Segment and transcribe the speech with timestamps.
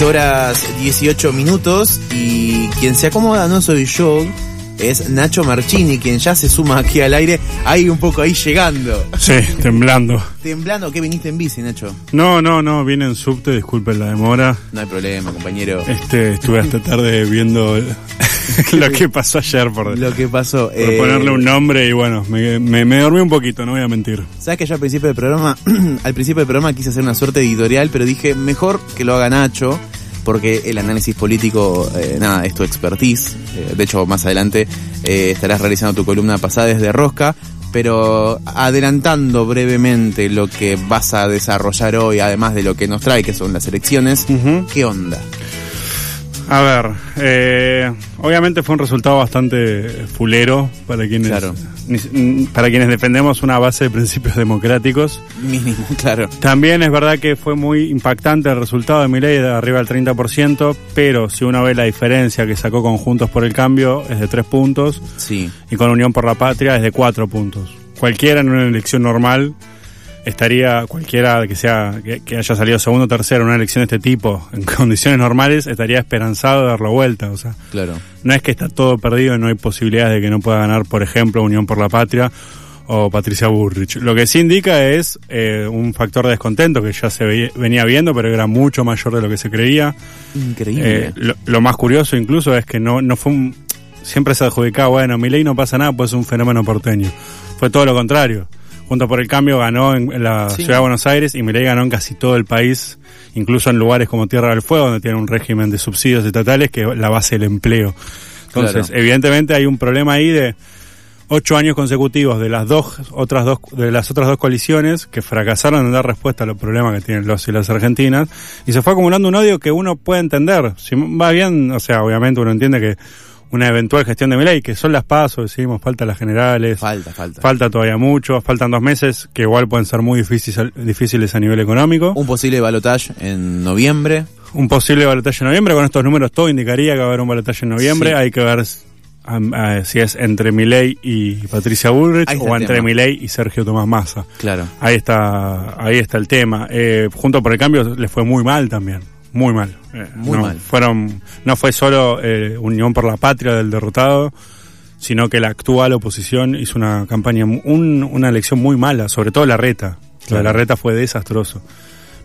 [0.00, 4.24] 8 horas 18 minutos y quien se acomoda no soy yo,
[4.78, 9.06] es Nacho Marchini, quien ya se suma aquí al aire, ahí un poco ahí llegando.
[9.18, 10.22] Sí, temblando.
[10.42, 10.90] ¿Temblando?
[10.90, 11.94] ¿Qué viniste en bici, Nacho?
[12.12, 14.56] No, no, no, vine en subte, disculpen la demora.
[14.72, 15.84] No hay problema, compañero.
[15.86, 17.76] Este, estuve hasta tarde viendo
[18.72, 20.68] lo que pasó ayer por, Lo que pasó.
[20.68, 23.82] por eh, ponerle un nombre y bueno, me, me, me dormí un poquito, no voy
[23.82, 24.22] a mentir.
[24.38, 25.56] Sabes que yo al principio del programa,
[26.04, 29.14] al principio del programa quise hacer una suerte de editorial, pero dije mejor que lo
[29.14, 29.78] haga Nacho,
[30.24, 33.36] porque el análisis político, eh, nada, es tu expertise.
[33.56, 34.66] Eh, de hecho, más adelante
[35.02, 37.34] eh, estarás realizando tu columna pasada desde Rosca,
[37.72, 43.22] pero adelantando brevemente lo que vas a desarrollar hoy, además de lo que nos trae,
[43.22, 44.26] que son las elecciones.
[44.72, 45.20] ¿qué onda?
[46.52, 51.54] A ver, eh, obviamente fue un resultado bastante fulero para quienes, Claro.
[51.86, 55.22] ni- para quienes defendemos una base de principios democráticos.
[55.42, 56.28] Mínimo, claro.
[56.40, 60.76] También es verdad que fue muy impactante el resultado de Milei de arriba del 30%,
[60.92, 64.26] pero si uno ve la diferencia que sacó con Juntos por el Cambio es de
[64.26, 67.72] 3 puntos Sí, y con Unión por la Patria es de 4 puntos.
[68.00, 69.54] Cualquiera en una elección normal
[70.24, 73.96] estaría, cualquiera que sea que, que haya salido segundo o tercero en una elección de
[73.96, 77.30] este tipo, en condiciones normales, estaría esperanzado de darlo vuelta.
[77.30, 77.94] O sea, claro.
[78.22, 80.84] no es que está todo perdido y no hay posibilidades de que no pueda ganar,
[80.86, 82.30] por ejemplo, Unión por la Patria
[82.92, 83.96] o Patricia Burrich.
[83.96, 87.84] Lo que sí indica es eh, un factor de descontento que ya se veía- venía
[87.84, 89.94] viendo, pero era mucho mayor de lo que se creía.
[90.34, 91.06] Increíble.
[91.06, 93.54] Eh, lo, lo más curioso incluso es que no, no fue un...
[94.02, 97.08] Siempre se adjudicaba, bueno, mi ley no pasa nada, pues es un fenómeno porteño.
[97.58, 98.48] Fue todo lo contrario.
[98.90, 100.64] Junto por el Cambio ganó en, en la Sí.
[100.64, 102.98] ciudad de Buenos Aires y Milei ganó en casi todo el país,
[103.36, 106.82] incluso en lugares como Tierra del Fuego, donde tiene un régimen de subsidios estatales que
[106.82, 107.94] es la base del empleo.
[108.48, 109.00] Entonces, Claro.
[109.00, 110.56] evidentemente hay un problema ahí de
[111.28, 115.86] ocho años consecutivos de las dos otras dos de las otras dos coaliciones que fracasaron
[115.86, 118.28] en dar respuesta a los problemas que tienen los y las argentinas
[118.66, 122.02] y se fue acumulando un odio que uno puede entender si va bien o sea
[122.02, 122.96] obviamente uno entiende que
[123.52, 127.40] una eventual gestión de Milei que son las pasos decimos falta las generales falta, falta.
[127.40, 131.58] falta todavía mucho faltan dos meses que igual pueden ser muy difíciles difíciles a nivel
[131.60, 134.24] económico Un posible balotaje en noviembre.
[134.52, 135.74] un posible balotaje en noviembre.
[135.74, 138.10] Con estos números todo indicaría que va a haber un balotaje en noviembre.
[138.10, 138.16] Sí.
[138.16, 138.64] Hay que ver
[139.84, 142.82] si es entre Milei y Patricia Bullrich o entre.
[142.82, 144.24] Milei y Sergio Tomás Massa.
[144.38, 144.66] Claro.
[144.80, 146.66] Ahí está, ahí está el tema.
[146.70, 149.00] Eh, junto por el cambio le fue muy mal también.
[149.32, 149.76] Muy mal.
[149.94, 150.58] Eh, Muy no, mal.
[150.58, 154.32] Fueron, no fue solo eh, Unión por la Patria del derrotado,
[154.98, 159.46] sino que la actual oposición hizo una campaña, un- una elección muy mala, sobre todo
[159.46, 159.98] la reta.
[160.28, 161.62] La de la reta fue desastroso.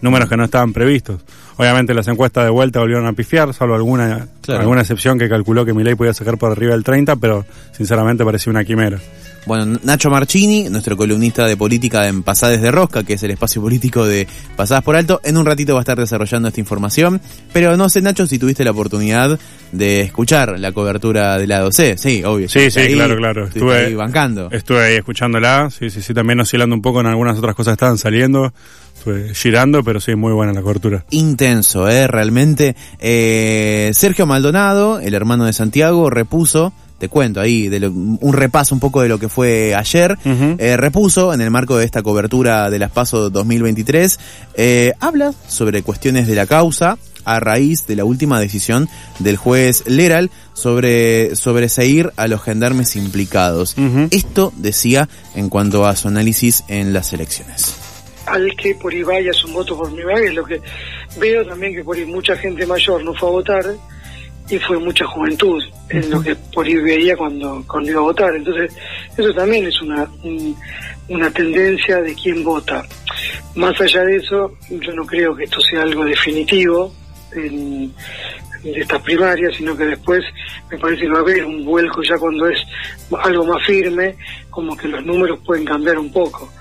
[0.01, 1.21] Números que no estaban previstos.
[1.57, 4.61] Obviamente las encuestas de vuelta volvieron a pifiar, salvo alguna, Claro.
[4.61, 8.51] alguna excepción que calculó que Milei podía sacar por arriba del 30, pero sinceramente parecía
[8.51, 8.99] una quimera.
[9.45, 13.61] Bueno, Nacho Marchini, nuestro columnista de política en Pasadas de Rosca, que es el espacio
[13.61, 17.21] político de Pasadas por Alto, en un ratito va a estar desarrollando esta información.
[17.53, 19.39] Pero no sé, Nacho, si tuviste la oportunidad
[19.71, 21.95] de escuchar la cobertura del lado C.
[21.95, 22.49] Sí, obvio.
[22.49, 23.45] Sí, sí, claro, claro.
[23.45, 24.49] Estuve- ahí bancando.
[24.51, 27.75] Estuve ahí escuchándola, sí, sí, sí, también oscilando un poco en algunas otras cosas que
[27.75, 28.51] estaban saliendo.
[28.97, 31.05] Estuve girando, pero sí, muy buena la cobertura.
[31.11, 32.07] Intenso, ¿eh?
[32.07, 32.75] Realmente.
[32.99, 38.73] Eh, Sergio Maldonado, el hermano de Santiago, repuso, te cuento ahí, de lo- un repaso
[38.73, 40.17] un poco de lo que fue ayer.
[40.23, 44.19] Eh, repuso en el marco de esta cobertura de las PASO 2023,
[44.55, 48.87] eh, habla sobre cuestiones de la causa a raíz de la última decisión
[49.19, 53.75] del juez Leral sobre sobreseír a los gendarmes implicados.
[54.11, 57.75] Esto decía en cuanto a su análisis en las elecciones.
[58.27, 60.33] al que por ahí vaya es un voto por primera vez.
[60.33, 60.59] Lo que
[61.19, 63.65] veo también que por ahí mucha gente mayor no fue a votar
[64.49, 68.35] y fue mucha juventud en lo que por ahí veía cuando, cuando iba a votar.
[68.35, 68.71] Entonces,
[69.17, 70.55] eso también es una, un-
[71.07, 72.83] una tendencia de quién vota.
[73.55, 76.93] Más allá de eso, yo no creo que esto sea algo definitivo
[77.33, 77.93] en,
[78.63, 80.23] de estas primarias, sino que después
[80.71, 82.59] me parece que va a haber un vuelco ya cuando es
[83.23, 84.15] algo más firme,
[84.49, 86.51] como que los números pueden cambiar un poco.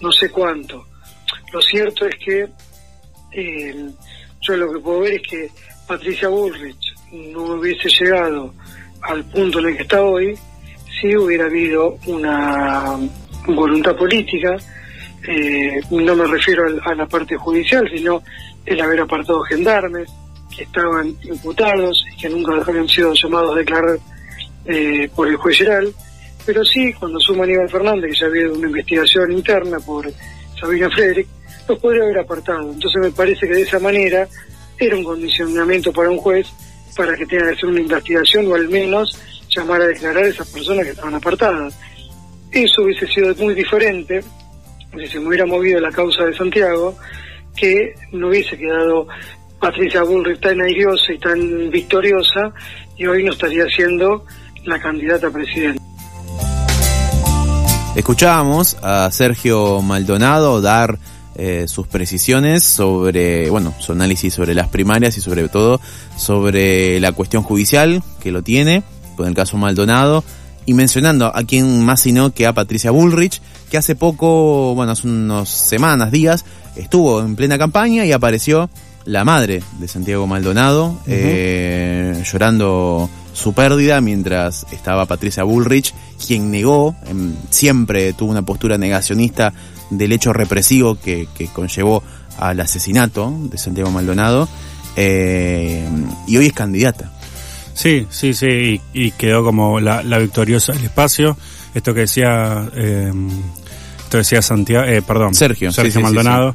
[0.00, 0.84] No sé cuánto.
[1.52, 2.48] Lo cierto es que
[3.32, 3.86] eh,
[4.40, 5.48] yo lo que puedo ver es que
[5.86, 8.54] Patricia Bullrich no hubiese llegado
[9.02, 10.38] al punto en el que está hoy
[11.00, 12.98] si hubiera habido una
[13.46, 14.56] voluntad política.
[15.28, 18.22] eh, no me refiero a la parte judicial, sino
[18.66, 20.08] el haber apartado gendarmes
[20.56, 23.98] que estaban imputados y que nunca habían sido llamados a declarar
[24.66, 25.92] eh, por el juez Geral,
[26.44, 30.12] pero sí cuando suma Aníbal Fernández, que ya había una investigación interna por
[30.60, 31.28] Sabina Frederick,
[31.68, 32.72] los podría haber apartado.
[32.72, 34.28] Entonces me parece que de esa manera
[34.78, 36.48] era un condicionamiento para un juez
[36.96, 39.18] para que tenga que hacer una investigación o al menos
[39.48, 41.78] llamar a declarar a esas personas que estaban apartadas.
[42.50, 44.22] Eso hubiese sido muy diferente
[44.98, 46.96] si se me hubiera movido la causa de Santiago,
[47.56, 49.06] que no hubiese quedado
[49.58, 52.52] Patricia Bullrich tan airiosa y tan victoriosa
[52.96, 54.24] y hoy no estaría siendo
[54.64, 55.80] la candidata a presidente.
[57.94, 60.98] Escuchábamos a Sergio Maldonado dar
[61.36, 65.80] eh, sus precisiones sobre, bueno, su análisis sobre las primarias y sobre todo
[66.16, 68.82] sobre la cuestión judicial que lo tiene,
[69.16, 70.24] con el caso Maldonado,
[70.66, 73.40] y mencionando a quien más sino que a Patricia Bullrich,
[73.70, 76.44] que hace poco, bueno, hace unos semanas, días,
[76.76, 78.68] estuvo en plena campaña y apareció
[79.04, 85.94] la madre de Santiago Maldonado, eh, llorando su pérdida mientras estaba Patricia Bullrich,
[86.24, 89.52] quien negó, em, siempre tuvo una postura negacionista
[89.90, 92.02] del hecho represivo que, que conllevó
[92.38, 94.48] al asesinato de Santiago Maldonado,
[94.96, 95.88] eh,
[96.26, 97.10] y hoy es candidata.
[97.74, 101.36] Sí, sí, sí, y, quedó como la, victoriosa del espacio.
[101.74, 103.12] Esto que decía, eh,
[104.04, 106.54] esto decía Santiago, eh, perdón, Sergio, Sergio Maldonado.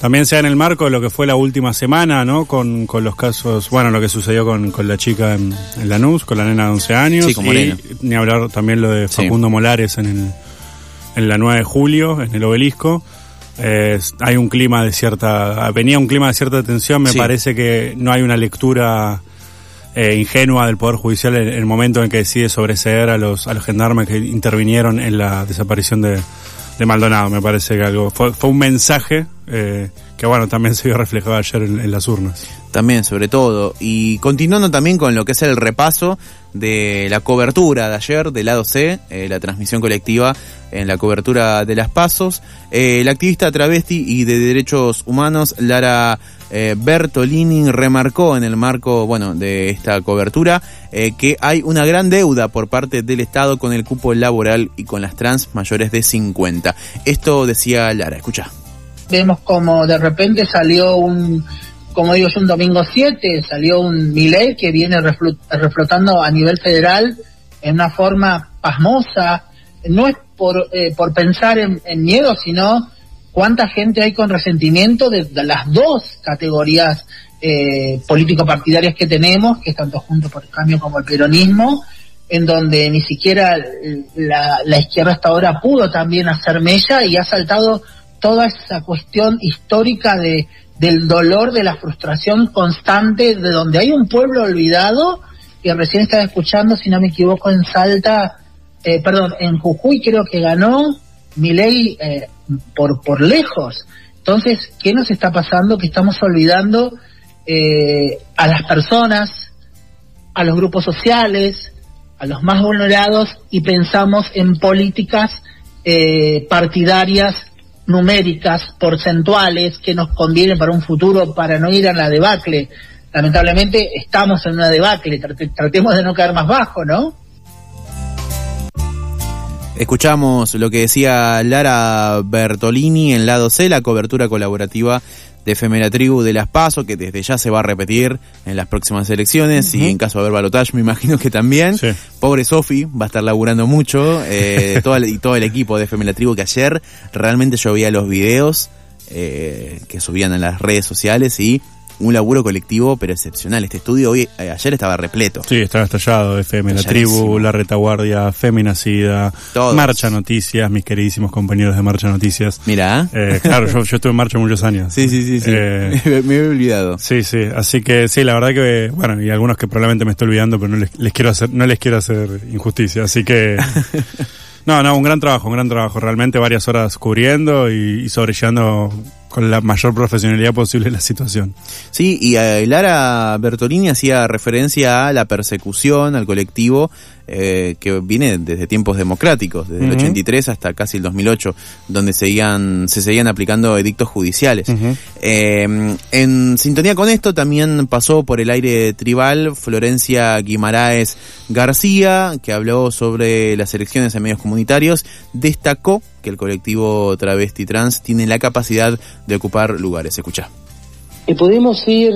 [0.00, 2.44] También sea en el marco de lo que fue la última semana, ¿no?
[2.44, 6.24] Con, con los casos, bueno, lo que sucedió con, con la chica en, en, Lanús,
[6.24, 7.26] con la nena de 11 años.
[7.26, 10.32] Sí, y ni hablar también lo de Facundo Molares en, el,
[11.16, 13.02] en la 9 de julio, en el obelisco.
[13.58, 17.94] Eh, hay un clima de cierta, venía un clima de cierta tensión, me parece que
[17.96, 19.20] no hay una lectura
[19.96, 23.54] eh, ingenua del Poder Judicial en, el momento en que decide sobreseer a los, a
[23.54, 26.20] los gendarmes que intervinieron en la desaparición de,
[26.78, 27.28] de Maldonado.
[27.30, 31.36] Me parece que algo fue, fue un mensaje eh, que bueno, también se vio reflejado
[31.36, 32.46] ayer en, las urnas.
[32.70, 33.74] También, sobre todo.
[33.78, 36.18] Y continuando también con lo que es el repaso
[36.52, 40.34] de la cobertura de ayer del lado C, eh, la transmisión colectiva
[40.70, 46.18] en la cobertura de las pasos, eh, la activista travesti y de derechos humanos Lara
[46.50, 52.48] eh, Bertolini remarcó en el marco, bueno, de esta cobertura que hay una gran deuda
[52.48, 56.74] por parte del Estado con el cupo laboral y con las trans mayores de 50.
[57.04, 58.50] Esto decía Lara, escucha
[59.10, 61.44] vemos como de repente salió un,
[61.92, 67.16] como digo, es un domingo 7, salió un Miley que viene reflotando a nivel federal
[67.62, 69.44] en una forma pasmosa,
[69.88, 72.88] no es por, eh, por pensar en, miedo, sino
[73.32, 77.04] cuánta gente hay con resentimiento de, las dos categorías
[77.40, 81.84] eh, político-partidarias que tenemos, que es tanto Juntos por el Cambio como el peronismo,
[82.28, 83.56] en donde ni siquiera
[84.14, 87.82] la, la izquierda hasta ahora pudo también hacer mella y ha saltado
[88.20, 90.48] toda esa cuestión histórica de,
[90.78, 95.20] del dolor, de la frustración constante, de donde hay un pueblo olvidado,
[95.62, 98.38] que recién estaba escuchando, si no me equivoco, en Salta,
[98.84, 100.96] eh, perdón, en Jujuy creo que ganó
[101.36, 102.28] Milei eh,
[102.74, 103.86] por, por lejos.
[104.16, 105.78] Entonces, ¿qué nos está pasando?
[105.78, 106.92] Que estamos olvidando
[107.46, 109.30] eh, a las personas,
[110.34, 111.72] a los grupos sociales,
[112.18, 115.42] a los más vulnerados y pensamos en políticas
[115.84, 117.47] eh, partidarias
[117.88, 122.68] numéricas, porcentuales, que nos convienen para un futuro para no ir a la debacle.
[123.12, 125.18] Lamentablemente estamos en una debacle,
[125.54, 127.14] tratemos de no caer más bajo, ¿no?
[129.76, 135.00] Escuchamos lo que decía Lara Bertolini en lado C, la cobertura colaborativa
[135.48, 138.68] de Efemera Tribu de Las Paso, que desde ya se va a repetir en las
[138.68, 141.74] próximas elecciones y en caso de haber balotage me imagino que también.
[142.20, 145.84] Pobre Sofi, va a estar laburando mucho, eh, todo el, y todo el equipo de
[145.84, 146.82] Efemera Tribu que ayer
[147.14, 148.68] realmente yo veía los videos
[149.08, 151.62] eh, que subían en las redes sociales y
[152.00, 153.64] un laburo colectivo pero excepcional.
[153.64, 155.42] Este estudio hoy eh, ayer estaba repleto.
[155.46, 156.38] Sí, estaba estallado.
[156.38, 159.32] FM La Tribu, La Retaguardia, Feminacida,
[159.74, 162.60] Marcha Noticias, mis queridísimos compañeros de Marcha Noticias.
[162.66, 163.08] Mira.
[163.12, 164.92] Eh, claro, yo, yo, estuve en Marcha muchos años.
[164.92, 165.40] Sí, sí, sí.
[165.40, 165.50] sí.
[165.52, 166.98] Eh, me, he olvidado.
[166.98, 167.42] Sí, sí.
[167.54, 170.68] Así que sí, la verdad que, bueno, y algunos que probablemente me estoy olvidando, pero
[170.68, 173.04] no les, les quiero hacer, no les quiero hacer injusticia.
[173.04, 173.56] Así que...
[174.66, 175.98] No, no, un gran trabajo, un gran trabajo.
[175.98, 178.92] Realmente varias horas cubriendo y, y sobrellevando
[179.28, 181.54] con la mayor profesionalidad posible la situación.
[181.90, 186.90] Sí, y eh, Lara Bertolini hacía referencia a la persecución al colectivo
[187.28, 191.54] eh, que viene desde tiempos democráticos, desde el 83 hasta casi el 2008,
[191.88, 194.66] donde seguían, se seguían aplicando edictos judiciales.
[195.20, 201.18] Eh, en sintonía con esto también pasó por el aire tribal Florencia Guimaraes
[201.50, 208.02] García, que habló sobre las elecciones en medios comunitarios, destacó que el colectivo travesti trans
[208.02, 210.16] tiene la capacidad de ocupar lugares.
[210.16, 210.48] Escucha.
[211.26, 212.14] Y pudimos ir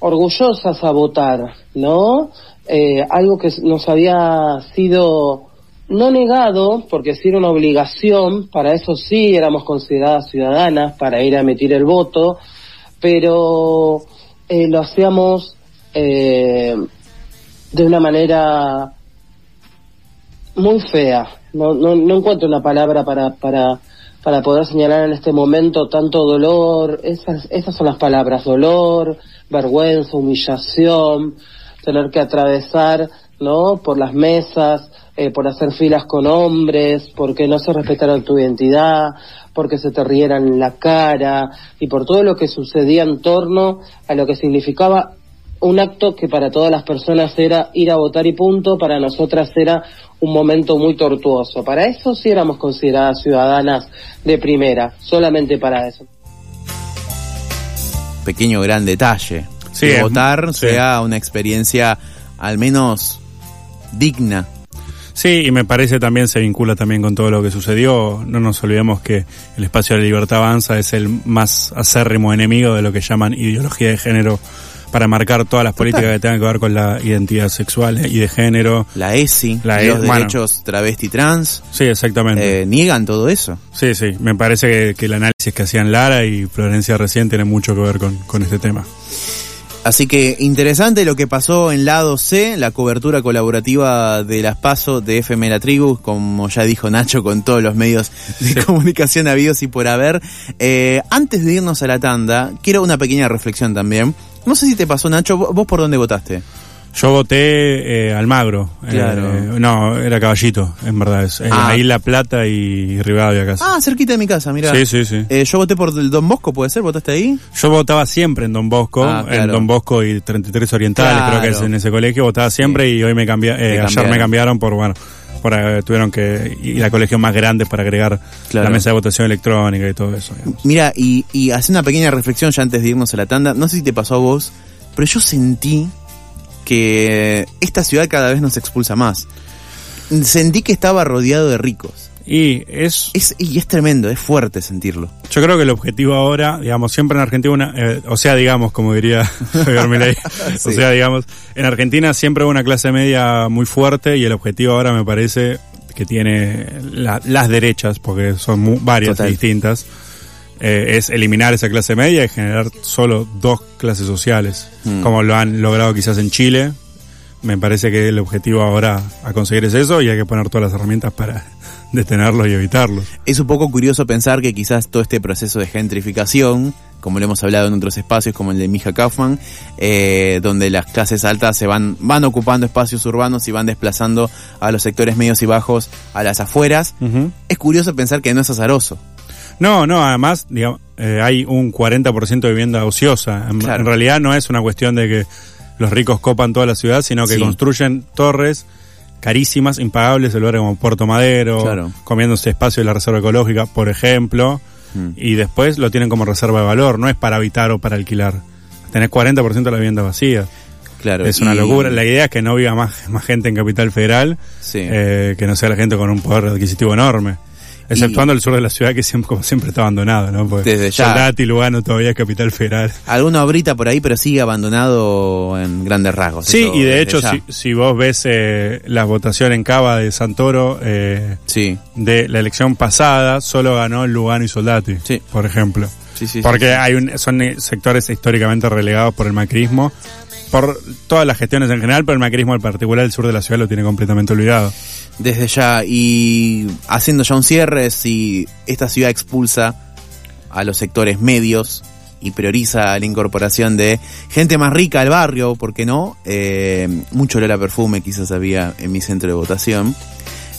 [0.00, 2.30] orgullosas a votar, ¿no?
[2.70, 5.44] Eh, algo que nos había sido
[5.88, 11.34] no negado, porque sí era una obligación, para eso sí éramos consideradas ciudadanas, para ir
[11.34, 12.36] a emitir el voto,
[13.00, 14.02] pero
[14.50, 15.56] eh, lo hacíamos
[15.94, 16.76] eh,
[17.72, 18.92] de una manera
[20.56, 21.26] muy fea.
[21.54, 23.80] No, no, no encuentro una palabra para, para,
[24.22, 29.16] para poder señalar en este momento tanto dolor, esas, esas son las palabras, dolor,
[29.48, 31.34] vergüenza, humillación,
[31.82, 33.08] tener que atravesar,
[33.40, 33.80] ¿no?
[33.82, 39.10] Por las mesas, eh, por hacer filas con hombres, porque no se respetaron tu identidad,
[39.52, 44.14] porque se te rieran la cara y por todo lo que sucedía en torno a
[44.14, 45.14] lo que significaba
[45.60, 49.50] un acto que para todas las personas era ir a votar y punto, para nosotras
[49.56, 49.82] era
[50.20, 51.64] un momento muy tortuoso.
[51.64, 53.88] Para eso sí éramos consideradas ciudadanas
[54.24, 56.06] de primera, solamente para eso.
[58.24, 59.57] Pequeño gran detalle.
[59.78, 60.60] Sí, que votar sí.
[60.68, 61.98] sea una experiencia
[62.38, 63.20] al menos
[63.92, 64.46] digna.
[65.14, 68.22] Sí, y me parece también se vincula también con todo lo que sucedió.
[68.24, 69.24] No nos olvidemos que
[69.56, 73.34] el espacio de la libertad avanza es el más acérrimo enemigo de lo que llaman
[73.34, 74.38] ideología de género
[74.92, 78.28] para marcar todas las políticas que tengan que ver con la identidad sexual y de
[78.28, 78.86] género.
[78.94, 80.14] La ESI, La los E- bueno.
[80.14, 82.62] derechos travesti trans, Sí, exactamente.
[82.62, 83.58] eh, niegan todo eso.
[83.72, 87.42] Sí, sí, me parece que, que el análisis que hacían Lara y Florencia recién tiene
[87.44, 88.84] mucho que ver con, con este tema.
[89.88, 95.00] Así que interesante lo que pasó en lado C, la cobertura colaborativa de las PASO
[95.00, 99.62] de FM La Tribu, como ya dijo Nacho, con todos los medios de comunicación habidos
[99.62, 100.20] y por haber.
[100.58, 104.14] Eh, antes de irnos a la tanda, quiero una pequeña reflexión también.
[104.44, 106.42] No sé si te pasó, Nacho, ¿vos vos por dónde votaste?
[106.94, 108.70] Yo voté eh, Almagro.
[108.88, 109.32] Claro.
[109.36, 111.24] Eh, no, era Caballito, en verdad.
[111.24, 111.68] Es, eh, Ah.
[111.68, 113.62] ahí La Plata y Rivadavia casi.
[113.64, 114.74] Ah, cerquita de mi casa, mira.
[114.74, 115.24] sí, sí, sí.
[115.28, 116.82] Eh, yo voté por el Don Bosco, ¿puede ser?
[116.82, 117.38] ¿Votaste ahí?
[117.54, 119.44] Yo votaba siempre en Don Bosco, Ah, claro.
[119.44, 121.28] en Don Bosco y 33 Orientales, Claro.
[121.38, 124.08] creo que es en ese colegio, votaba siempre y hoy me cambié, eh, Te ayer
[124.10, 124.94] me cambiaron por, bueno,
[125.52, 128.18] eh, tuvieron que ir a colegios más grandes para agregar
[128.50, 128.64] Claro.
[128.64, 130.34] la mesa de votación electrónica y todo eso.
[130.34, 130.64] digamos.
[130.64, 133.54] Mira, y, y hace una pequeña reflexión ya antes de irnos a la tanda.
[133.54, 134.52] No sé si te pasó a vos,
[134.96, 135.86] pero yo sentí
[136.68, 139.26] que esta ciudad cada vez nos expulsa más.
[140.22, 142.10] Sentí que estaba rodeado de ricos.
[142.26, 145.08] Y es, Es, y es tremendo, es fuerte sentirlo.
[145.30, 148.70] yo creo que el objetivo ahora, digamos, siempre en Argentina, una, eh, o sea, digamos,
[148.70, 150.14] como diría Javier Milei,
[150.58, 150.68] Sí.
[150.68, 154.74] o sea, digamos, en Argentina siempre hubo una clase media muy fuerte y el objetivo
[154.74, 155.56] ahora me parece
[155.94, 159.28] que tiene la- las derechas, porque son mu- varias Total.
[159.28, 159.86] y distintas,
[160.60, 165.02] eh, es eliminar esa clase media y generar solo dos clases sociales, Mm.
[165.02, 166.72] como lo han logrado quizás en Chile.
[167.42, 170.70] Me parece que el objetivo ahora a conseguir es eso y hay que poner todas
[170.70, 171.44] las herramientas para
[171.92, 173.04] detenerlos y evitarlos.
[173.26, 177.42] Es un poco curioso pensar que quizás todo este proceso de gentrificación, como lo hemos
[177.44, 179.38] hablado en otros espacios como el de Mija Kaufman,
[179.76, 184.72] eh, donde las clases altas se van, van ocupando espacios urbanos y van desplazando a
[184.72, 186.94] los sectores medios y bajos a las afueras,
[187.48, 188.98] es curioso pensar que no es azaroso.
[189.60, 193.46] No, no, además, digamos, eh, hay un 40% de vivienda ociosa.
[193.50, 193.80] En, Claro.
[193.80, 195.26] en realidad no es una cuestión de que
[195.78, 197.40] los ricos copan toda la ciudad, sino que Sí.
[197.40, 198.66] construyen torres
[199.20, 201.92] carísimas, impagables, en lugares como Puerto Madero, Claro.
[202.04, 204.60] comiéndose espacio de la reserva ecológica, por ejemplo,
[204.94, 205.08] Mm.
[205.16, 208.34] y después lo tienen como reserva de valor, no es para habitar o para alquilar.
[208.92, 210.46] Tenés 40% de la vivienda vacía.
[211.02, 211.26] Claro.
[211.26, 211.90] es una y- locura.
[211.90, 214.80] La idea es que no viva más, más gente en Capital Federal, Sí.
[214.82, 217.36] eh, que no sea la gente con un poder adquisitivo enorme.
[217.88, 220.46] Exceptuando el sur de la ciudad que siempre, como siempre está abandonado, ¿no?
[220.48, 221.06] Porque Desde ya.
[221.06, 222.92] Soldati, Lugano todavía es capital federal.
[223.06, 226.46] Alguna obrita por ahí, pero sigue abandonado en grandes rasgos.
[226.46, 230.12] Sí, eso y de hecho, si, si vos ves eh, la votación en Cava de
[230.12, 235.22] Santoro eh, Sí, de la elección pasada, solo ganó Lugano y Soldati, Sí.
[235.32, 235.88] por ejemplo.
[236.18, 236.42] Sí, sí.
[236.42, 236.72] Porque sí.
[236.72, 239.92] hay un, son eh, sectores históricamente relegados por el macrismo,
[240.50, 243.42] por todas las gestiones en general, pero el macrismo en particular, el sur de la
[243.42, 244.72] ciudad lo tiene completamente olvidado.
[245.18, 249.94] Desde ya, y haciendo ya un cierre, si esta ciudad expulsa
[250.50, 251.82] a los sectores medios
[252.20, 256.16] y prioriza la incorporación de gente más rica al barrio, ¿por qué no?
[256.24, 259.94] Eh, mucho olor a perfume quizás había en mi centro de votación.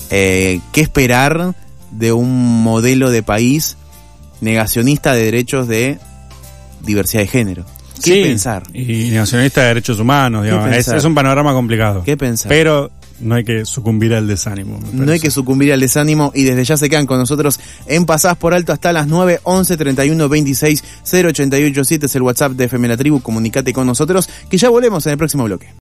[0.09, 1.53] Eh, ¿Qué esperar
[1.91, 3.77] de un modelo de país
[4.41, 5.99] negacionista de derechos de
[6.81, 7.65] diversidad de género?
[8.03, 8.63] ¿Qué Sí, pensar?
[8.73, 10.69] Y nacionalista de derechos humanos, digamos.
[10.75, 12.03] Es, un panorama complicado.
[12.03, 12.49] ¿Qué pensar?
[12.49, 14.79] Pero no hay que sucumbir al desánimo.
[14.93, 18.37] No hay que sucumbir al desánimo y desde ya se quedan con nosotros en Pasás
[18.37, 22.97] por Alto hasta las 9, 11, 31, 26, 0887 es el WhatsApp de FM La
[22.97, 23.19] Tribu.
[23.19, 25.73] Comunicate con nosotros que ya volvemos en el próximo bloque.